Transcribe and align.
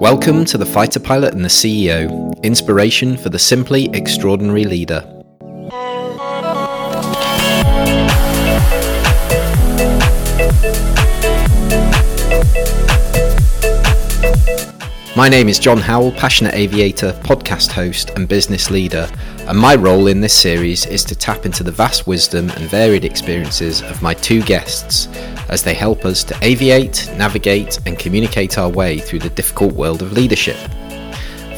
Welcome 0.00 0.46
to 0.46 0.56
the 0.56 0.64
Fighter 0.64 0.98
Pilot 0.98 1.34
and 1.34 1.44
the 1.44 1.48
CEO 1.48 2.42
Inspiration 2.42 3.18
for 3.18 3.28
the 3.28 3.38
Simply 3.38 3.90
Extraordinary 3.92 4.64
Leader. 4.64 5.04
My 15.14 15.28
name 15.28 15.50
is 15.50 15.58
Jon 15.58 15.76
Howell, 15.76 16.12
passionate 16.12 16.54
aviator, 16.54 17.12
podcast 17.22 17.70
host, 17.70 18.08
and 18.16 18.26
business 18.26 18.70
leader, 18.70 19.06
and 19.40 19.58
my 19.58 19.74
role 19.74 20.06
in 20.06 20.22
this 20.22 20.32
series 20.32 20.86
is 20.86 21.04
to 21.04 21.14
tap 21.14 21.44
into 21.44 21.62
the 21.62 21.72
vast 21.72 22.06
wisdom 22.06 22.48
and 22.48 22.70
varied 22.70 23.04
experiences 23.04 23.82
of 23.82 24.00
my 24.00 24.14
two 24.14 24.40
guests 24.44 25.08
as 25.50 25.62
they 25.62 25.74
help 25.74 26.04
us 26.04 26.24
to 26.24 26.34
aviate, 26.34 27.14
navigate, 27.18 27.78
and 27.86 27.98
communicate 27.98 28.56
our 28.56 28.70
way 28.70 28.98
through 28.98 29.18
the 29.18 29.30
difficult 29.30 29.74
world 29.74 30.00
of 30.00 30.12
leadership. 30.12 30.56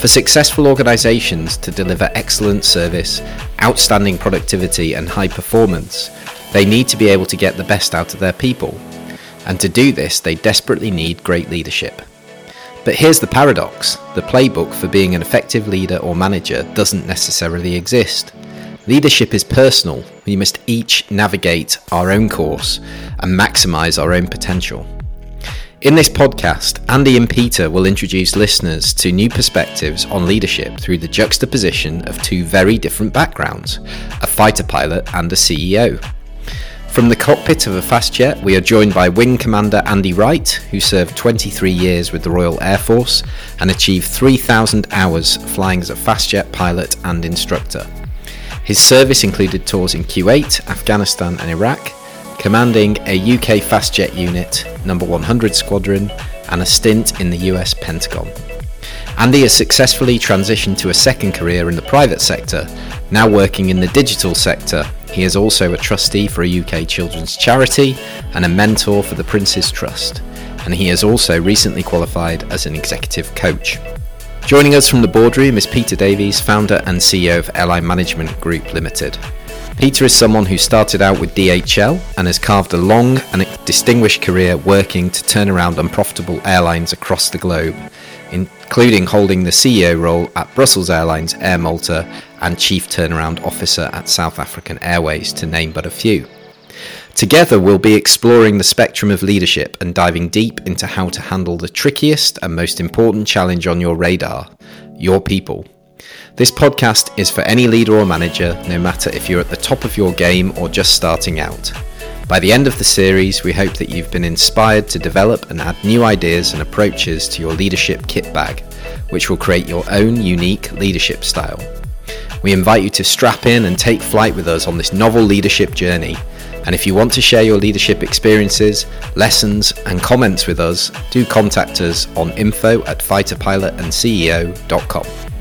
For 0.01 0.09
successful 0.09 0.67
organisations 0.67 1.57
to 1.59 1.71
deliver 1.71 2.11
excellent 2.15 2.65
service, 2.65 3.21
outstanding 3.63 4.19
productivity, 4.19 4.95
and 4.95 5.09
high 5.09 5.29
performance, 5.29 6.11
they 6.53 6.65
need 6.65 6.89
to 6.89 6.97
be 6.97 7.09
able 7.09 7.27
to 7.27 7.37
get 7.37 7.57
the 7.57 7.65
best 7.65 7.95
out 7.95 8.13
of 8.13 8.19
their 8.19 8.33
people. 8.33 8.77
And 9.47 9.61
to 9.61 9.69
do 9.69 9.93
this, 9.93 10.19
they 10.19 10.35
desperately 10.35 10.91
need 10.91 11.23
great 11.23 11.51
leadership. 11.51 12.03
But 12.85 12.97
here's 12.97 13.21
the 13.21 13.29
paradox 13.29 13.97
the 14.17 14.23
playbook 14.23 14.75
for 14.75 14.89
being 14.89 15.15
an 15.15 15.23
effective 15.23 15.69
leader 15.69 15.99
or 15.99 16.17
manager 16.17 16.65
doesn't 16.75 17.07
necessarily 17.07 17.77
exist. 17.77 18.33
Leadership 18.89 19.33
is 19.33 19.45
personal. 19.45 20.03
We 20.27 20.35
must 20.35 20.59
each 20.67 21.09
navigate 21.09 21.79
our 21.93 22.11
own 22.11 22.29
course 22.29 22.81
and 23.21 23.39
maximize 23.39 24.03
our 24.03 24.13
own 24.13 24.27
potential. 24.27 24.85
In 25.83 25.95
this 25.95 26.09
podcast, 26.09 26.81
Andy 26.89 27.17
and 27.17 27.31
Peter 27.31 27.71
will 27.71 27.87
introduce 27.87 28.35
listeners 28.35 28.93
to 28.95 29.13
new 29.13 29.29
perspectives 29.29 30.05
on 30.07 30.27
leadership 30.27 30.81
through 30.81 30.99
the 30.99 31.07
juxtaposition 31.07 32.03
of 32.09 32.21
two 32.23 32.43
very 32.43 32.77
different 32.77 33.13
backgrounds 33.13 33.79
a 34.21 34.27
fighter 34.27 34.65
pilot 34.65 35.15
and 35.15 35.33
a 35.33 35.37
CEO. 35.37 36.05
From 36.89 37.09
the 37.09 37.17
cockpit 37.17 37.69
of 37.69 37.77
a 37.77 37.83
fast 37.83 38.13
jet, 38.13 38.43
we 38.43 38.57
are 38.57 38.61
joined 38.61 38.95
by 38.95 39.09
Wing 39.09 39.39
Commander 39.39 39.83
Andy 39.87 40.13
Wright, 40.13 40.49
who 40.73 40.81
served 40.81 41.17
23 41.17 41.71
years 41.71 42.11
with 42.11 42.25
the 42.25 42.31
Royal 42.31 42.61
Air 42.61 42.79
Force 42.79 43.23
and 43.61 43.71
achieved 43.71 44.09
3,000 44.09 44.89
hours 44.91 45.37
flying 45.55 45.81
as 45.81 45.91
a 45.91 45.97
fast 45.97 46.31
jet 46.31 46.51
pilot 46.51 46.97
and 47.05 47.25
instructor. 47.25 47.87
His 48.65 48.79
service 48.79 49.25
included 49.25 49.67
tours 49.67 49.95
in 49.95 50.05
Kuwait, 50.05 50.67
Afghanistan, 50.69 51.39
and 51.41 51.51
Iraq, 51.51 51.93
commanding 52.39 52.97
a 53.07 53.35
UK 53.35 53.63
fast 53.63 53.95
jet 53.95 54.15
unit, 54.15 54.65
number 54.85 55.05
100 55.05 55.55
Squadron, 55.55 56.11
and 56.51 56.63
a 56.63 56.67
stint 56.67 57.21
in 57.21 57.31
the 57.31 57.39
US 57.53 57.75
Pentagon. 57.75 58.29
Andy 59.19 59.43
has 59.43 59.53
successfully 59.53 60.19
transitioned 60.19 60.79
to 60.79 60.89
a 60.89 60.95
second 60.95 61.33
career 61.35 61.69
in 61.69 61.77
the 61.77 61.83
private 61.83 62.21
sector, 62.21 62.67
now 63.11 63.29
working 63.29 63.69
in 63.71 63.81
the 63.81 63.89
digital 63.89 64.35
sector 64.35 64.85
he 65.13 65.25
is 65.25 65.37
also 65.37 65.75
a 65.75 65.77
trustee 65.77 66.27
for 66.27 66.43
a 66.43 66.61
UK 66.61 66.89
children's 66.89 67.37
charity 67.37 67.95
and 68.33 68.47
a 68.47 68.49
mentor 68.49 69.03
for 69.03 69.15
the 69.15 69.25
Prince's 69.25 69.71
Trust, 69.71 70.23
and 70.65 70.75
he 70.75 70.87
has 70.89 71.05
also 71.05 71.39
recently 71.39 71.83
qualified 71.83 72.51
as 72.51 72.65
an 72.65 72.75
executive 72.75 73.33
coach. 73.35 73.79
Joining 74.47 74.75
us 74.75 74.89
from 74.89 75.01
the 75.01 75.09
boardroom 75.09 75.57
is 75.57 75.67
Peter 75.67 75.97
Davies, 75.97 76.41
founder 76.41 76.83
and 76.87 76.99
CEO 76.99 77.39
of 77.39 77.51
Airline 77.55 77.87
Management 77.87 78.39
Group 78.41 78.75
Limited. 78.75 79.17
Peter 79.79 80.05
is 80.05 80.15
someone 80.15 80.45
who 80.45 80.59
started 80.59 81.01
out 81.01 81.19
with 81.19 81.35
DHL 81.35 81.99
and 82.19 82.27
has 82.27 82.39
carved 82.39 82.75
a 82.75 82.77
long 82.77 83.19
and 83.33 83.47
distinguished 83.65 84.21
career 84.21 84.59
working 84.59 85.09
to 85.11 85.25
turn 85.25 85.49
around 85.49 85.79
unprofitable 85.79 86.41
airlines 86.45 86.93
across 86.93 87.31
the 87.31 87.39
globe, 87.39 87.75
including 88.33 89.07
holding 89.07 89.45
the 89.45 89.51
CEO 89.51 89.99
role 89.99 90.29
at 90.37 90.53
Brussels 90.55 90.91
Airlines 90.91 91.35
Air 91.35 91.57
Malta 91.57 92.07
and 92.43 92.59
Chief 92.59 92.89
Turnaround 92.89 93.43
Officer 93.47 93.89
at 93.95 94.09
South 94.09 94.39
African 94.39 94.79
Airways, 94.83 95.33
to 95.35 95.47
name 95.47 95.73
but 95.73 95.87
a 95.87 95.91
few. 95.91 96.27
Together, 97.23 97.61
we'll 97.61 97.79
be 97.79 97.95
exploring 97.95 98.59
the 98.59 98.65
spectrum 98.65 99.09
of 99.09 99.23
leadership 99.23 99.77
and 99.81 99.95
diving 99.95 100.29
deep 100.29 100.61
into 100.67 100.89
how 100.89 101.09
to 101.09 101.21
handle 101.21 101.57
the 101.57 101.69
trickiest 101.69 102.37
and 102.43 102.53
most 102.53 102.81
important 102.81 103.29
challenge 103.29 103.69
on 103.69 103.81
your 103.81 103.95
radar 103.95 104.51
your 104.97 105.21
people. 105.21 105.65
This 106.35 106.51
podcast 106.51 107.17
is 107.17 107.31
for 107.31 107.43
any 107.43 107.69
leader 107.69 107.97
or 107.97 108.05
manager, 108.05 108.61
no 108.69 108.77
matter 108.77 109.09
if 109.11 109.31
you're 109.31 109.39
at 109.39 109.51
the 109.51 109.57
top 109.57 109.85
of 109.85 109.97
your 109.97 110.13
game 110.15 110.53
or 110.59 110.69
just 110.69 110.97
starting 110.97 111.39
out. 111.39 111.71
By 112.27 112.41
the 112.41 112.53
end 112.53 112.67
of 112.67 112.77
the 112.77 112.83
series, 112.83 113.45
we 113.45 113.53
hope 113.53 113.75
that 113.75 113.89
you've 113.89 114.11
been 114.11 114.25
inspired 114.25 114.89
to 114.89 114.99
develop 114.99 115.49
and 115.49 115.61
add 115.61 115.77
new 115.85 116.03
ideas 116.03 116.55
and 116.55 116.61
approaches 116.61 117.29
to 117.29 117.41
your 117.41 117.53
leadership 117.53 118.09
kit 118.09 118.35
bag, 118.35 118.65
which 119.11 119.31
will 119.31 119.37
create 119.37 119.69
your 119.69 119.85
own 119.93 120.21
unique 120.21 120.73
leadership 120.73 121.23
style. 121.23 121.61
We 122.43 122.53
invite 122.53 122.83
you 122.83 122.91
to 122.91 123.05
strap 123.05 123.47
in 123.47 123.67
and 123.67 123.79
take 123.79 124.03
flight 124.03 124.35
with 124.35 124.49
us 124.49 124.67
on 124.67 124.77
this 124.77 124.93
novel 124.93 125.23
leadership 125.23 125.73
journey. 125.73 126.17
And 126.67 126.75
if 126.75 126.87
you 126.87 126.95
want 126.95 127.13
to 127.13 127.21
share 127.21 127.43
your 127.43 127.59
leadership 127.59 128.03
experiences, 128.03 128.87
lessons, 129.17 129.73
and 129.87 130.01
comments 130.01 130.47
with 130.47 130.61
us, 130.61 130.91
do 131.11 131.25
contact 131.25 131.81
us 131.81 132.07
on 132.17 132.31
info 132.33 132.85
at 132.85 133.01
fighterpilotandceo.com. 133.01 135.32